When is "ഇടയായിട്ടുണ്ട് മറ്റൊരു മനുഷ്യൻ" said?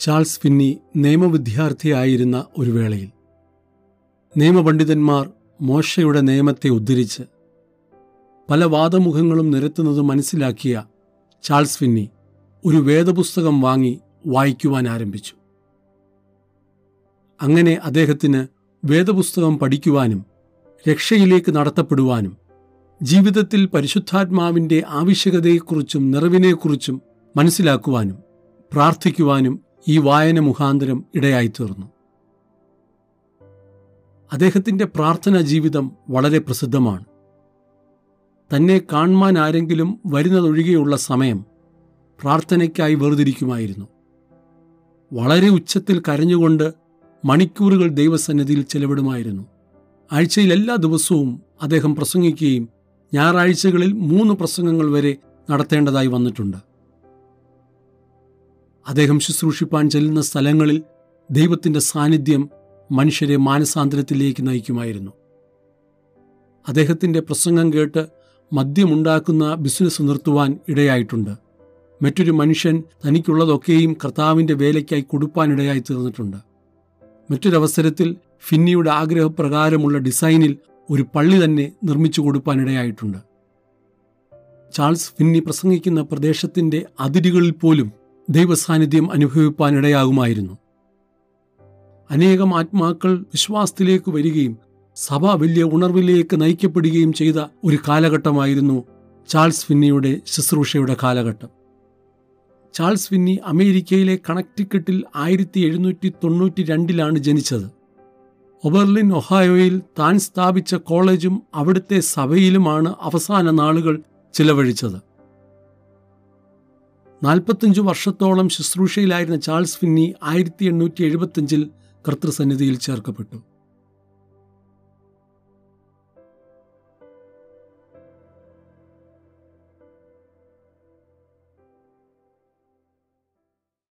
70.68-72.82